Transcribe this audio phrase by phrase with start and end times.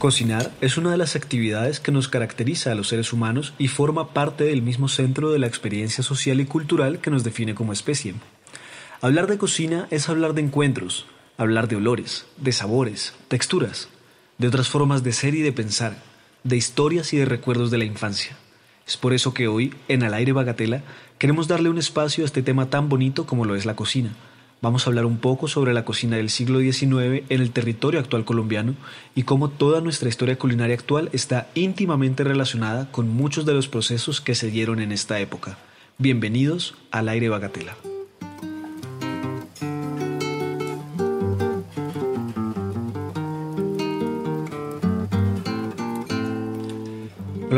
[0.00, 4.14] Cocinar es una de las actividades que nos caracteriza a los seres humanos y forma
[4.14, 8.14] parte del mismo centro de la experiencia social y cultural que nos define como especie.
[9.02, 11.04] Hablar de cocina es hablar de encuentros,
[11.36, 13.90] hablar de olores, de sabores, texturas,
[14.38, 15.98] de otras formas de ser y de pensar,
[16.44, 18.38] de historias y de recuerdos de la infancia.
[18.86, 20.82] Es por eso que hoy, en Al aire Bagatela,
[21.18, 24.16] queremos darle un espacio a este tema tan bonito como lo es la cocina
[24.62, 28.26] Vamos a hablar un poco sobre la cocina del siglo XIX en el territorio actual
[28.26, 28.74] colombiano
[29.14, 34.20] y cómo toda nuestra historia culinaria actual está íntimamente relacionada con muchos de los procesos
[34.20, 35.56] que se dieron en esta época.
[35.96, 37.74] Bienvenidos al aire Bagatela.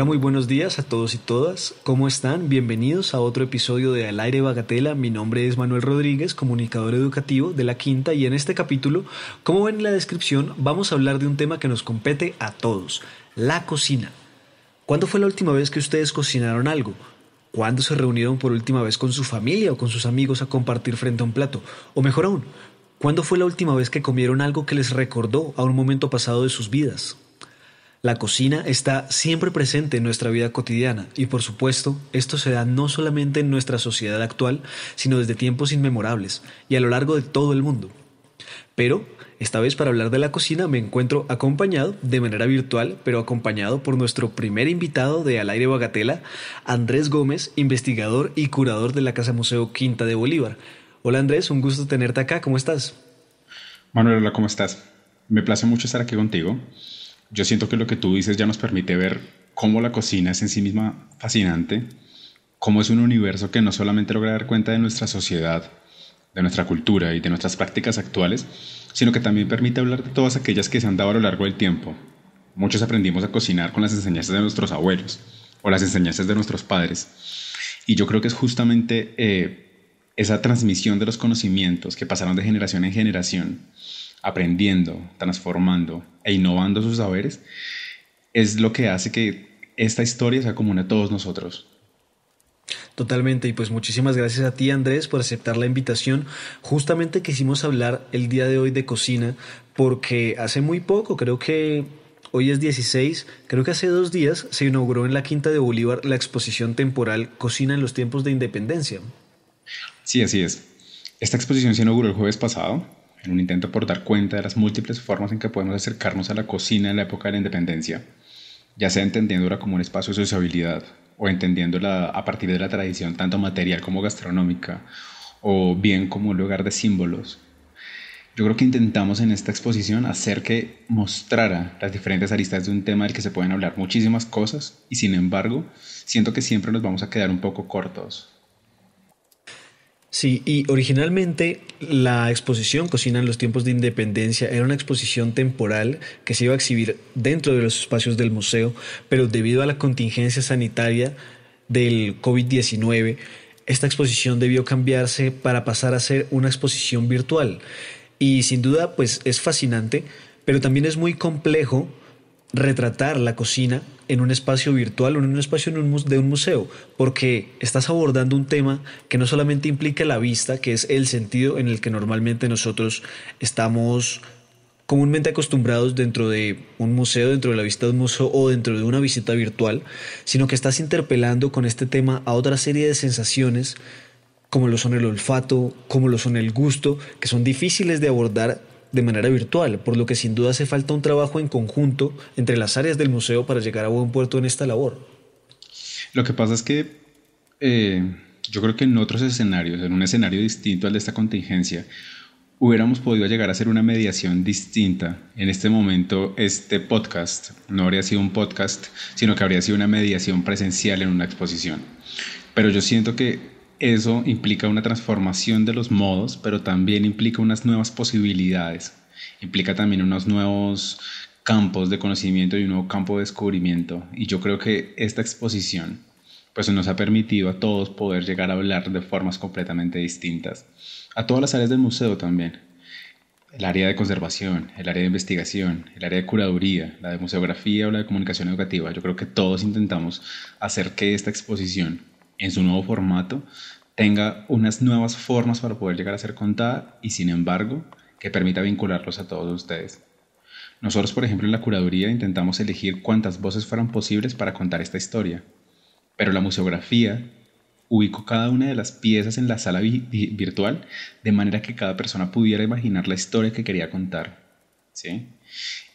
[0.03, 1.75] Hola, muy buenos días a todos y todas.
[1.83, 2.49] ¿Cómo están?
[2.49, 4.95] Bienvenidos a otro episodio de Al aire Bagatela.
[4.95, 9.05] Mi nombre es Manuel Rodríguez, comunicador educativo de La Quinta y en este capítulo,
[9.43, 12.51] como ven en la descripción, vamos a hablar de un tema que nos compete a
[12.51, 13.01] todos,
[13.35, 14.11] la cocina.
[14.85, 16.93] ¿Cuándo fue la última vez que ustedes cocinaron algo?
[17.53, 20.97] ¿Cuándo se reunieron por última vez con su familia o con sus amigos a compartir
[20.97, 21.61] frente a un plato?
[21.93, 22.43] O mejor aún,
[22.99, 26.43] ¿cuándo fue la última vez que comieron algo que les recordó a un momento pasado
[26.43, 27.15] de sus vidas?
[28.05, 32.65] La cocina está siempre presente en nuestra vida cotidiana y por supuesto esto se da
[32.65, 34.61] no solamente en nuestra sociedad actual,
[34.95, 37.91] sino desde tiempos inmemorables y a lo largo de todo el mundo.
[38.75, 39.07] Pero
[39.39, 43.83] esta vez para hablar de la cocina me encuentro acompañado de manera virtual, pero acompañado
[43.83, 46.23] por nuestro primer invitado de Al aire Bagatela,
[46.65, 50.57] Andrés Gómez, investigador y curador de la Casa Museo Quinta de Bolívar.
[51.03, 52.95] Hola Andrés, un gusto tenerte acá, ¿cómo estás?
[53.93, 54.83] Manuel, hola, ¿cómo estás?
[55.29, 56.59] Me place mucho estar aquí contigo
[57.33, 59.19] yo siento que lo que tú dices ya nos permite ver
[59.55, 61.83] cómo la cocina es en sí misma fascinante,
[62.59, 65.71] cómo es un universo que no solamente logra dar cuenta de nuestra sociedad,
[66.35, 68.45] de nuestra cultura y de nuestras prácticas actuales,
[68.93, 71.45] sino que también permite hablar de todas aquellas que se han dado a lo largo
[71.45, 71.95] del tiempo.
[72.55, 75.19] Muchos aprendimos a cocinar con las enseñanzas de nuestros abuelos
[75.63, 77.07] o las enseñanzas de nuestros padres.
[77.87, 82.43] Y yo creo que es justamente eh, esa transmisión de los conocimientos que pasaron de
[82.43, 83.59] generación en generación
[84.23, 87.41] aprendiendo, transformando e innovando sus saberes,
[88.33, 91.67] es lo que hace que esta historia sea común a todos nosotros.
[92.95, 96.25] Totalmente, y pues muchísimas gracias a ti Andrés por aceptar la invitación.
[96.61, 99.35] Justamente quisimos hablar el día de hoy de cocina
[99.75, 101.85] porque hace muy poco, creo que
[102.31, 106.05] hoy es 16, creo que hace dos días se inauguró en la Quinta de Bolívar
[106.05, 109.01] la exposición temporal Cocina en los tiempos de independencia.
[110.03, 110.63] Sí, así es.
[111.19, 112.85] Esta exposición se inauguró el jueves pasado
[113.23, 116.33] en un intento por dar cuenta de las múltiples formas en que podemos acercarnos a
[116.33, 118.03] la cocina en la época de la independencia,
[118.75, 120.83] ya sea entendiéndola como un espacio de sociabilidad
[121.17, 124.81] o entendiéndola a partir de la tradición tanto material como gastronómica,
[125.41, 127.39] o bien como un lugar de símbolos.
[128.35, 132.83] Yo creo que intentamos en esta exposición hacer que mostrara las diferentes aristas de un
[132.83, 136.81] tema del que se pueden hablar muchísimas cosas y sin embargo siento que siempre nos
[136.81, 138.32] vamos a quedar un poco cortos
[140.13, 146.01] Sí, y originalmente la exposición Cocina en los tiempos de independencia era una exposición temporal
[146.23, 148.75] que se iba a exhibir dentro de los espacios del museo,
[149.09, 151.17] pero debido a la contingencia sanitaria
[151.67, 153.17] del COVID-19,
[153.65, 157.57] esta exposición debió cambiarse para pasar a ser una exposición virtual.
[158.19, 160.03] Y sin duda, pues es fascinante,
[160.45, 161.89] pero también es muy complejo
[162.53, 167.49] retratar la cocina en un espacio virtual o en un espacio de un museo, porque
[167.59, 171.67] estás abordando un tema que no solamente implica la vista, que es el sentido en
[171.67, 173.03] el que normalmente nosotros
[173.39, 174.21] estamos
[174.85, 178.77] comúnmente acostumbrados dentro de un museo, dentro de la vista de un museo o dentro
[178.77, 179.81] de una visita virtual,
[180.25, 183.75] sino que estás interpelando con este tema a otra serie de sensaciones
[184.49, 188.61] como lo son el olfato, como lo son el gusto, que son difíciles de abordar
[188.93, 192.55] de manera virtual, por lo que sin duda hace falta un trabajo en conjunto entre
[192.55, 195.05] las áreas del museo para llegar a buen puerto en esta labor.
[196.13, 197.01] Lo que pasa es que
[197.59, 198.15] eh,
[198.49, 201.85] yo creo que en otros escenarios, en un escenario distinto al de esta contingencia,
[202.59, 205.17] hubiéramos podido llegar a hacer una mediación distinta.
[205.35, 209.87] En este momento, este podcast no habría sido un podcast, sino que habría sido una
[209.87, 211.81] mediación presencial en una exposición.
[212.53, 213.52] Pero yo siento que
[213.83, 218.93] eso implica una transformación de los modos, pero también implica unas nuevas posibilidades,
[219.41, 221.01] implica también unos nuevos
[221.43, 224.05] campos de conocimiento y un nuevo campo de descubrimiento.
[224.13, 225.99] Y yo creo que esta exposición
[226.53, 230.65] pues nos ha permitido a todos poder llegar a hablar de formas completamente distintas.
[231.13, 232.61] A todas las áreas del museo también.
[233.51, 237.89] El área de conservación, el área de investigación, el área de curaduría, la de museografía
[237.89, 238.93] o la de comunicación educativa.
[238.93, 240.21] Yo creo que todos intentamos
[240.61, 241.99] hacer que esta exposición
[242.37, 243.43] en su nuevo formato
[243.95, 247.83] tenga unas nuevas formas para poder llegar a ser contada y sin embargo
[248.19, 250.03] que permita vincularlos a todos ustedes.
[250.81, 254.97] Nosotros, por ejemplo, en la curaduría intentamos elegir cuántas voces fueran posibles para contar esta
[254.97, 255.43] historia,
[256.17, 257.23] pero la museografía
[257.89, 260.85] ubicó cada una de las piezas en la sala virtual
[261.23, 264.43] de manera que cada persona pudiera imaginar la historia que quería contar.
[264.93, 265.27] ¿sí?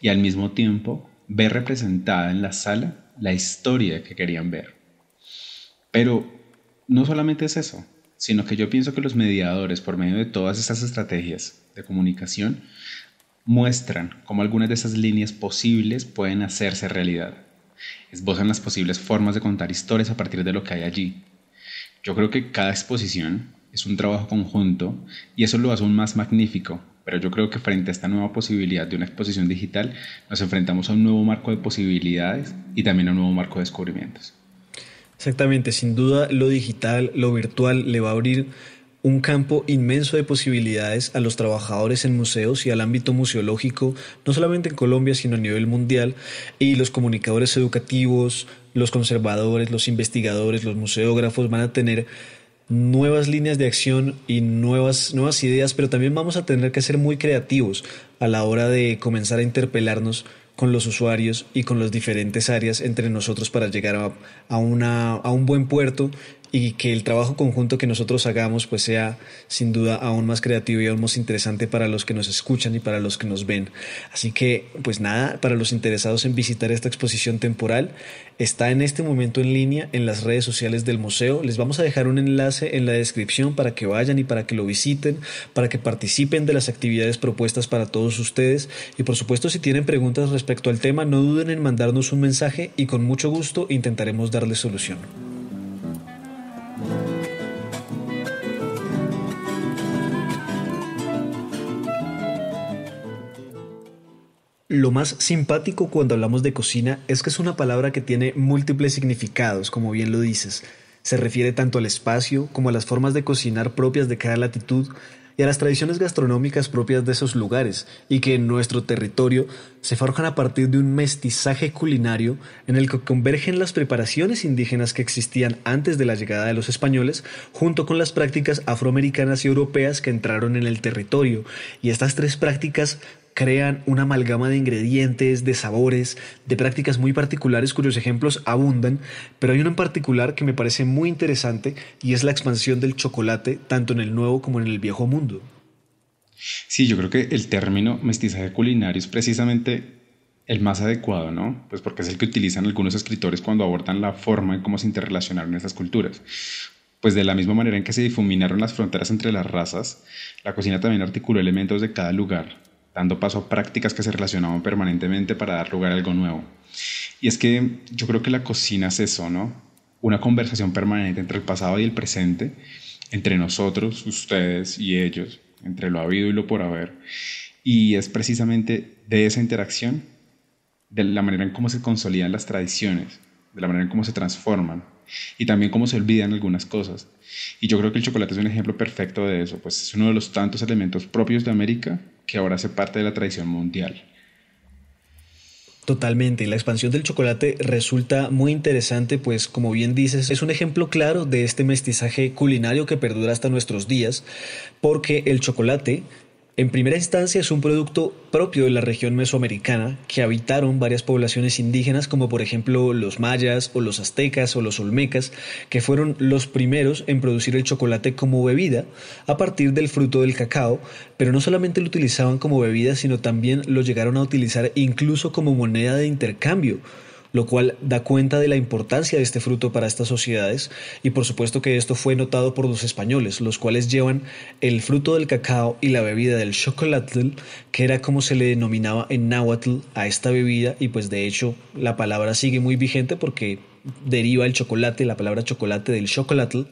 [0.01, 4.78] Y al mismo tiempo ver representada en la sala la historia que querían ver.
[5.99, 6.25] Pero
[6.87, 7.85] no solamente es eso,
[8.17, 12.61] sino que yo pienso que los mediadores, por medio de todas estas estrategias de comunicación,
[13.45, 17.39] muestran cómo algunas de esas líneas posibles pueden hacerse realidad.
[18.13, 21.25] Esbozan las posibles formas de contar historias a partir de lo que hay allí.
[22.05, 24.95] Yo creo que cada exposición es un trabajo conjunto
[25.35, 28.33] y eso lo hace aún más magnífico, pero yo creo que frente a esta nueva
[28.33, 29.95] posibilidad de una exposición digital
[30.31, 33.63] nos enfrentamos a un nuevo marco de posibilidades y también a un nuevo marco de
[33.63, 34.38] descubrimientos.
[35.19, 38.47] Exactamente, sin duda lo digital, lo virtual le va a abrir
[39.03, 44.33] un campo inmenso de posibilidades a los trabajadores en museos y al ámbito museológico, no
[44.33, 46.15] solamente en Colombia, sino a nivel mundial,
[46.61, 52.07] y los comunicadores educativos, los conservadores, los investigadores, los museógrafos van a tener
[52.69, 56.97] nuevas líneas de acción y nuevas, nuevas ideas, pero también vamos a tener que ser
[56.97, 57.85] muy creativos
[58.21, 60.27] a la hora de comenzar a interpelarnos
[60.59, 64.13] con los usuarios y con las diferentes áreas entre nosotros para llegar a,
[64.49, 66.11] a, una, a un buen puerto
[66.53, 69.19] y que el trabajo conjunto que nosotros hagamos pues sea
[69.49, 72.81] sin duda aún más creativo y aún más interesante para los que nos escuchan y
[72.81, 73.71] para los que nos ven.
[74.13, 77.91] Así que pues nada, para los interesados en visitar esta exposición temporal,
[78.39, 81.43] está en este momento en línea en las redes sociales del museo.
[81.43, 84.55] Les vamos a dejar un enlace en la descripción para que vayan y para que
[84.55, 85.19] lo visiten,
[85.53, 89.85] para que participen de las actividades propuestas para todos ustedes y por supuesto si tienen
[89.85, 94.31] preguntas respecto al tema no duden en mandarnos un mensaje y con mucho gusto intentaremos
[94.31, 95.38] darles solución.
[104.71, 108.93] Lo más simpático cuando hablamos de cocina es que es una palabra que tiene múltiples
[108.93, 110.63] significados, como bien lo dices.
[111.01, 114.87] Se refiere tanto al espacio como a las formas de cocinar propias de cada latitud
[115.39, 119.47] y a las tradiciones gastronómicas propias de esos lugares, y que en nuestro territorio
[119.83, 122.37] se forjan a partir de un mestizaje culinario
[122.67, 126.69] en el que convergen las preparaciones indígenas que existían antes de la llegada de los
[126.69, 127.23] españoles,
[127.53, 131.45] junto con las prácticas afroamericanas y europeas que entraron en el territorio,
[131.83, 132.99] y estas tres prácticas
[133.39, 138.99] crean una amalgama de ingredientes, de sabores, de prácticas muy particulares cuyos ejemplos abundan,
[139.39, 142.97] pero hay uno en particular que me parece muy interesante y es la expansión del
[142.97, 145.41] chocolate tanto en el nuevo como en el viejo mundo.
[146.67, 149.85] Sí, yo creo que el término mestizaje culinario es precisamente
[150.47, 151.65] el más adecuado, ¿no?
[151.71, 154.89] Pues porque es el que utilizan algunos escritores cuando abordan la forma en cómo se
[154.89, 156.23] interrelacionaron esas culturas.
[157.01, 160.03] Pues de la misma manera en que se difuminaron las fronteras entre las razas,
[160.43, 164.63] la cocina también articuló elementos de cada lugar, dando paso a prácticas que se relacionaban
[164.63, 166.45] permanentemente para dar lugar a algo nuevo.
[167.21, 169.53] Y es que yo creo que la cocina es eso, ¿no?
[170.01, 172.53] Una conversación permanente entre el pasado y el presente,
[173.11, 176.95] entre nosotros, ustedes y ellos, entre lo habido y lo por haber.
[177.65, 180.03] Y es precisamente de esa interacción,
[180.91, 183.21] de la manera en cómo se consolidan las tradiciones,
[183.53, 184.85] de la manera en cómo se transforman
[185.39, 187.09] y también cómo se olvidan algunas cosas.
[187.61, 190.07] Y yo creo que el chocolate es un ejemplo perfecto de eso, pues es uno
[190.07, 194.05] de los tantos elementos propios de América que ahora hace parte de la tradición mundial.
[195.85, 200.91] Totalmente, la expansión del chocolate resulta muy interesante, pues como bien dices, es un ejemplo
[200.91, 204.23] claro de este mestizaje culinario que perdura hasta nuestros días,
[204.83, 206.03] porque el chocolate
[206.59, 211.61] en primera instancia es un producto propio de la región mesoamericana que habitaron varias poblaciones
[211.61, 215.33] indígenas como por ejemplo los mayas o los aztecas o los olmecas
[215.69, 218.87] que fueron los primeros en producir el chocolate como bebida
[219.29, 220.81] a partir del fruto del cacao,
[221.17, 225.55] pero no solamente lo utilizaban como bebida sino también lo llegaron a utilizar incluso como
[225.55, 226.81] moneda de intercambio
[227.33, 230.71] lo cual da cuenta de la importancia de este fruto para estas sociedades.
[231.03, 234.23] Y por supuesto que esto fue notado por los españoles, los cuales llevan
[234.61, 237.33] el fruto del cacao y la bebida del chocolate,
[237.73, 240.77] que era como se le denominaba en náhuatl a esta bebida.
[240.79, 243.59] Y pues de hecho la palabra sigue muy vigente porque
[244.05, 246.67] deriva el chocolate, la palabra chocolate del chocolate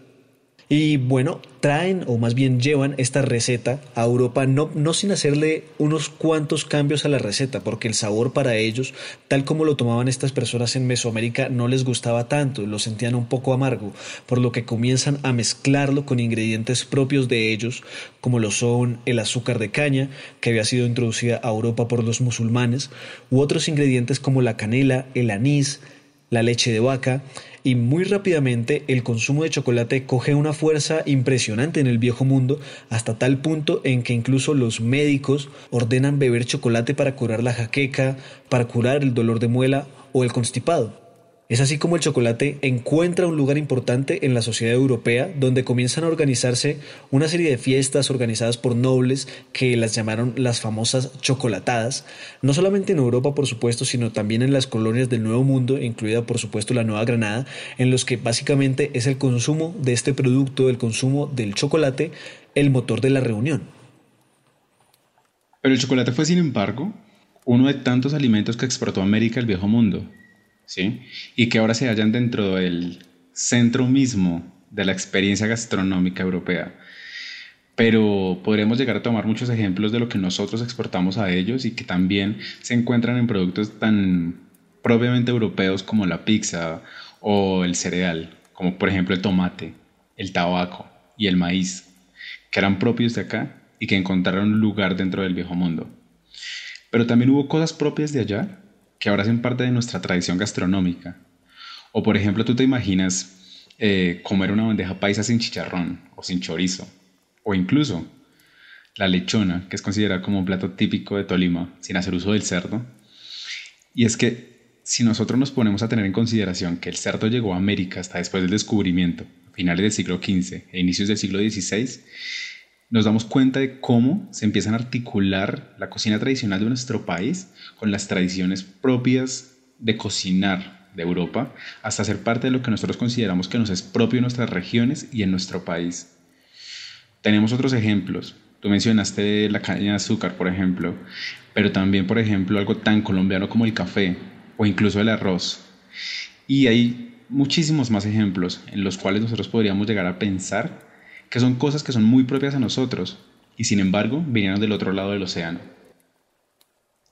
[0.69, 5.63] y bueno, traen o más bien llevan esta receta a Europa no, no sin hacerle
[5.79, 8.93] unos cuantos cambios a la receta, porque el sabor para ellos,
[9.29, 13.27] tal como lo tomaban estas personas en Mesoamérica, no les gustaba tanto, lo sentían un
[13.27, 13.93] poco amargo,
[14.27, 17.85] por lo que comienzan a mezclarlo con ingredientes propios de ellos,
[18.21, 22.21] como lo son el azúcar de caña, que había sido introducida a Europa por los
[22.21, 22.91] musulmanes,
[23.31, 25.81] u otros ingredientes como la canela, el anís,
[26.31, 27.23] la leche de vaca,
[27.67, 32.61] y muy rápidamente el consumo de chocolate coge una fuerza impresionante en el viejo mundo
[32.91, 38.19] hasta tal punto en que incluso los médicos ordenan beber chocolate para curar la jaqueca,
[38.49, 41.06] para curar el dolor de muela o el constipado.
[41.49, 46.03] Es así como el chocolate encuentra un lugar importante en la sociedad europea, donde comienzan
[46.03, 46.79] a organizarse
[47.13, 52.05] una serie de fiestas organizadas por nobles que las llamaron las famosas chocolatadas,
[52.43, 56.27] no solamente en Europa por supuesto, sino también en las colonias del Nuevo Mundo, incluida
[56.27, 57.47] por supuesto la Nueva Granada,
[57.79, 62.11] en los que básicamente es el consumo de este producto, el consumo del chocolate,
[62.57, 63.63] el motor de la reunión.
[65.63, 66.93] Pero el chocolate fue, sin embargo,
[67.45, 70.05] uno de tantos alimentos que exportó América al viejo mundo.
[70.67, 71.01] ¿Sí?
[71.35, 72.99] Y que ahora se hallan dentro del
[73.33, 76.75] centro mismo de la experiencia gastronómica europea.
[77.75, 81.73] Pero podremos llegar a tomar muchos ejemplos de lo que nosotros exportamos a ellos y
[81.73, 84.41] que también se encuentran en productos tan
[84.83, 86.83] propiamente europeos como la pizza
[87.21, 89.75] o el cereal, como por ejemplo el tomate,
[90.17, 90.87] el tabaco
[91.19, 91.89] y el maíz,
[92.51, 95.91] que eran propios de acá y que encontraron lugar dentro del viejo mundo.
[96.91, 98.61] Pero también hubo cosas propias de allá
[98.99, 101.17] que ahora hacen parte de nuestra tradición gastronómica.
[101.93, 106.41] O por ejemplo, tú te imaginas eh, comer una bandeja paisa sin chicharrón o sin
[106.41, 106.89] chorizo.
[107.43, 108.07] O incluso
[108.97, 112.43] la lechona, que es considerada como un plato típico de Tolima, sin hacer uso del
[112.43, 112.85] cerdo.
[113.95, 117.55] Y es que si nosotros nos ponemos a tener en consideración que el cerdo llegó
[117.55, 122.01] a América hasta después del descubrimiento, finales del siglo XV e inicios del siglo XVI,
[122.89, 127.53] nos damos cuenta de cómo se empiezan a articular la cocina tradicional de nuestro país
[127.77, 131.53] con las tradiciones propias de cocinar de Europa,
[131.83, 135.09] hasta ser parte de lo que nosotros consideramos que nos es propio en nuestras regiones
[135.13, 136.17] y en nuestro país.
[137.21, 138.35] Tenemos otros ejemplos.
[138.61, 140.95] Tú mencionaste la caña de azúcar, por ejemplo,
[141.53, 144.17] pero también, por ejemplo, algo tan colombiano como el café
[144.57, 145.67] o incluso el arroz.
[146.47, 150.86] Y hay muchísimos más ejemplos en los cuales nosotros podríamos llegar a pensar
[151.37, 153.19] que son cosas que son muy propias a nosotros
[153.59, 155.59] y sin embargo vinieron del otro lado del océano.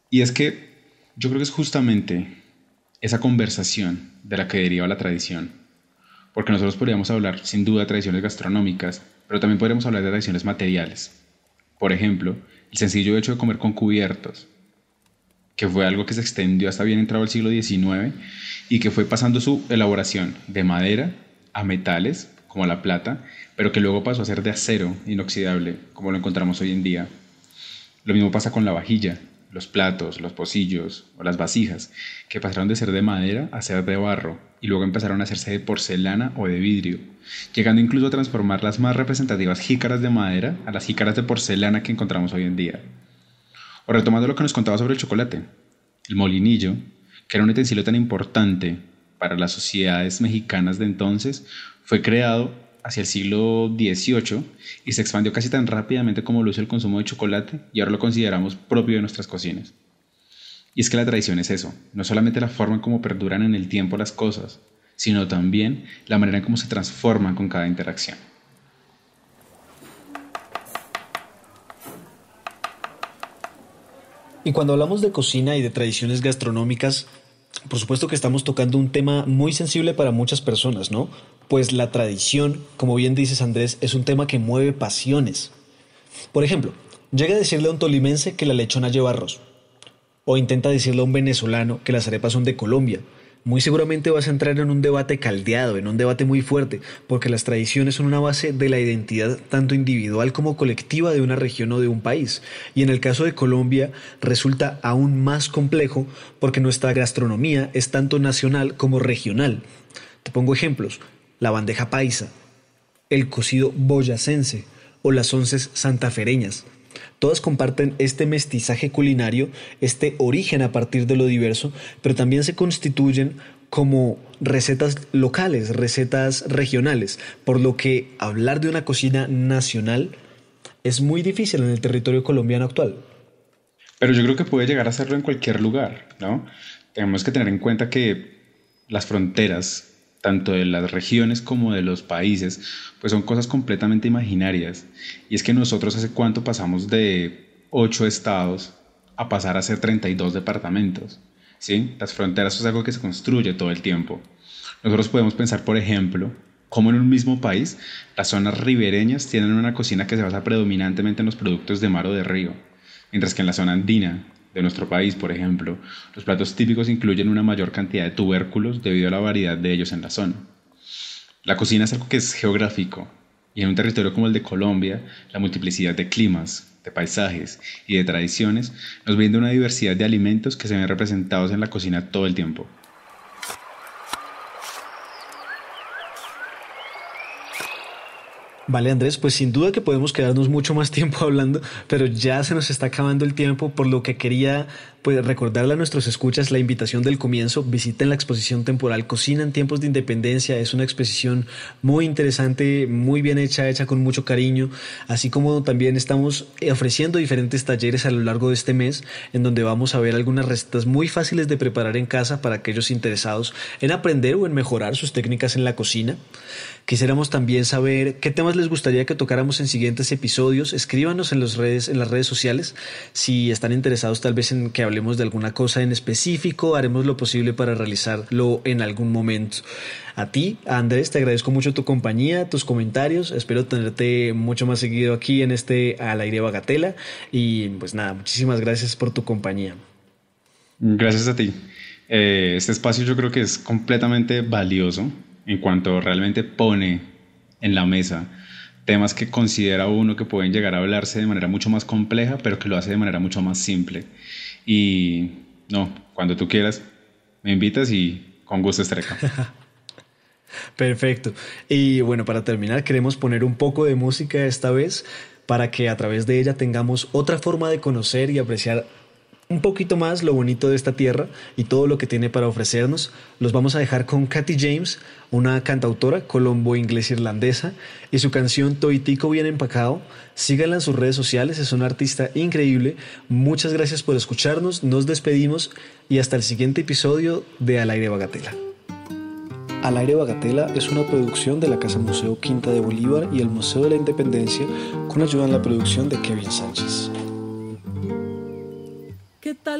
[0.09, 0.71] Y es que
[1.15, 2.39] yo creo que es justamente
[3.03, 5.53] esa conversación de la que deriva la tradición,
[6.33, 10.47] porque nosotros podríamos hablar sin duda de tradiciones gastronómicas, pero también podríamos hablar de tradiciones
[10.47, 11.21] materiales.
[11.79, 12.35] Por ejemplo,
[12.73, 14.49] el sencillo hecho de comer con cubiertos,
[15.55, 18.15] que fue algo que se extendió hasta bien entrado el siglo XIX
[18.71, 21.15] y que fue pasando su elaboración de madera
[21.53, 23.25] a metales como la plata,
[23.57, 27.09] pero que luego pasó a ser de acero inoxidable, como lo encontramos hoy en día.
[28.05, 29.19] Lo mismo pasa con la vajilla,
[29.51, 31.91] los platos, los pocillos o las vasijas,
[32.29, 35.51] que pasaron de ser de madera a ser de barro y luego empezaron a hacerse
[35.51, 37.01] de porcelana o de vidrio,
[37.53, 41.83] llegando incluso a transformar las más representativas jícaras de madera a las jícaras de porcelana
[41.83, 42.81] que encontramos hoy en día.
[43.87, 45.43] O retomando lo que nos contaba sobre el chocolate,
[46.09, 46.77] el molinillo,
[47.27, 48.79] que era un utensilio tan importante
[49.19, 51.47] para las sociedades mexicanas de entonces,
[51.85, 54.45] fue creado hacia el siglo XVIII
[54.85, 57.93] y se expandió casi tan rápidamente como lo hizo el consumo de chocolate y ahora
[57.93, 59.73] lo consideramos propio de nuestras cocinas.
[60.75, 63.55] Y es que la tradición es eso, no solamente la forma en cómo perduran en
[63.55, 64.61] el tiempo las cosas,
[64.97, 68.19] sino también la manera en cómo se transforman con cada interacción.
[74.47, 77.07] Y cuando hablamos de cocina y de tradiciones gastronómicas,
[77.69, 81.09] por supuesto que estamos tocando un tema muy sensible para muchas personas, ¿no?
[81.49, 85.53] Pues la tradición, como bien dices Andrés, es un tema que mueve pasiones.
[86.33, 86.73] Por ejemplo,
[87.13, 89.41] llega a decirle a un tolimense que la lechona lleva arroz.
[90.25, 93.01] O intenta decirle a un venezolano que las arepas son de Colombia
[93.45, 97.29] muy seguramente vas a entrar en un debate caldeado, en un debate muy fuerte, porque
[97.29, 101.71] las tradiciones son una base de la identidad tanto individual como colectiva de una región
[101.73, 102.43] o de un país.
[102.75, 106.07] Y en el caso de Colombia resulta aún más complejo
[106.41, 109.63] porque nuestra gastronomía es tanto nacional como regional.
[110.23, 111.01] Te pongo ejemplos,
[111.39, 112.33] la bandeja paisa,
[113.11, 114.65] el cocido boyacense
[115.03, 116.65] o las onces santafereñas.
[117.19, 119.49] Todas comparten este mestizaje culinario,
[119.81, 121.73] este origen a partir de lo diverso,
[122.03, 123.37] pero también se constituyen
[123.71, 130.11] como recetas locales, recetas regionales, por lo que hablar de una cocina nacional
[130.85, 132.97] es muy difícil en el territorio colombiano actual.
[133.99, 136.47] Pero yo creo que puede llegar a hacerlo en cualquier lugar, ¿no?
[136.93, 138.35] Tenemos que tener en cuenta que
[138.89, 139.94] las fronteras
[140.25, 142.63] tanto de las regiones como de los países,
[142.99, 144.87] pues son cosas completamente imaginarias.
[145.29, 148.73] Y es que nosotros hace cuánto pasamos de 8 estados
[149.17, 151.21] a pasar a ser 32 departamentos.
[151.59, 151.95] ¿sí?
[152.01, 154.23] Las fronteras es algo que se construye todo el tiempo.
[154.83, 156.33] Nosotros podemos pensar, por ejemplo,
[156.71, 157.77] cómo en un mismo país
[158.17, 162.07] las zonas ribereñas tienen una cocina que se basa predominantemente en los productos de mar
[162.07, 162.55] o de río,
[163.13, 164.25] mientras que en la zona andina
[164.55, 165.79] de nuestro país, por ejemplo,
[166.15, 169.93] los platos típicos incluyen una mayor cantidad de tubérculos debido a la variedad de ellos
[169.93, 170.35] en la zona.
[171.43, 173.09] La cocina es algo que es geográfico,
[173.55, 177.97] y en un territorio como el de Colombia, la multiplicidad de climas, de paisajes y
[177.97, 178.73] de tradiciones
[179.07, 182.35] nos brinda una diversidad de alimentos que se ven representados en la cocina todo el
[182.35, 182.67] tiempo.
[188.67, 192.55] Vale, Andrés, pues sin duda que podemos quedarnos mucho más tiempo hablando, pero ya se
[192.55, 194.67] nos está acabando el tiempo, por lo que quería
[195.05, 197.63] pues, recordarle a nuestros escuchas la invitación del comienzo.
[197.63, 200.57] Visiten la exposición temporal Cocina en tiempos de independencia.
[200.57, 201.45] Es una exposición
[201.83, 204.71] muy interesante, muy bien hecha, hecha con mucho cariño,
[205.07, 209.63] así como también estamos ofreciendo diferentes talleres a lo largo de este mes, en donde
[209.63, 213.93] vamos a ver algunas recetas muy fáciles de preparar en casa para aquellos interesados en
[213.93, 216.17] aprender o en mejorar sus técnicas en la cocina.
[216.87, 220.73] Quisiéramos también saber qué temas les gustaría que tocáramos en siguientes episodios.
[220.73, 222.75] Escríbanos en, las redes, en las redes sociales
[223.13, 226.77] si están interesados tal vez en que hablemos de alguna cosa en específico.
[226.77, 229.59] Haremos lo posible para realizarlo en algún momento.
[230.15, 233.33] A ti, Andrés, te agradezco mucho tu compañía, tus comentarios.
[233.33, 236.95] Espero tenerte mucho más seguido aquí en este Al aire Bagatela.
[237.33, 239.75] Y pues nada, muchísimas gracias por tu compañía.
[240.79, 241.53] Gracias a ti.
[242.09, 245.11] Eh, este espacio yo creo que es completamente valioso
[245.45, 247.01] en cuanto realmente pone
[247.61, 248.29] en la mesa
[248.85, 252.59] temas que considera uno que pueden llegar a hablarse de manera mucho más compleja, pero
[252.59, 254.05] que lo hace de manera mucho más simple.
[254.67, 255.31] Y
[255.69, 256.83] no, cuando tú quieras,
[257.43, 259.55] me invitas y con gusto estaré acá.
[260.77, 261.33] Perfecto.
[261.69, 265.05] Y bueno, para terminar, queremos poner un poco de música esta vez
[265.47, 268.87] para que a través de ella tengamos otra forma de conocer y apreciar
[269.49, 273.13] un poquito más lo bonito de esta tierra y todo lo que tiene para ofrecernos.
[273.41, 274.99] Los vamos a dejar con Kathy James,
[275.31, 277.73] una cantautora colombo-inglés-irlandesa,
[278.11, 280.01] y su canción Toitico bien empacado.
[280.35, 282.97] Síganla en sus redes sociales, es una artista increíble.
[283.29, 285.71] Muchas gracias por escucharnos, nos despedimos
[286.09, 288.55] y hasta el siguiente episodio de Al aire Bagatela.
[289.83, 293.51] Al aire Bagatela es una producción de la Casa Museo Quinta de Bolívar y el
[293.51, 294.67] Museo de la Independencia
[295.09, 297.11] con ayuda en la producción de Kevin Sánchez.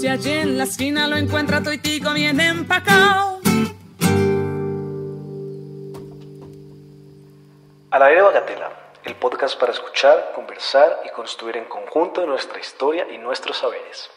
[0.00, 3.38] Si allí en la esquina lo encuentra toitico bien empacado.
[7.90, 8.70] Al aire Bagatela,
[9.04, 14.10] el podcast para escuchar, conversar y construir en conjunto nuestra historia y nuestros saberes.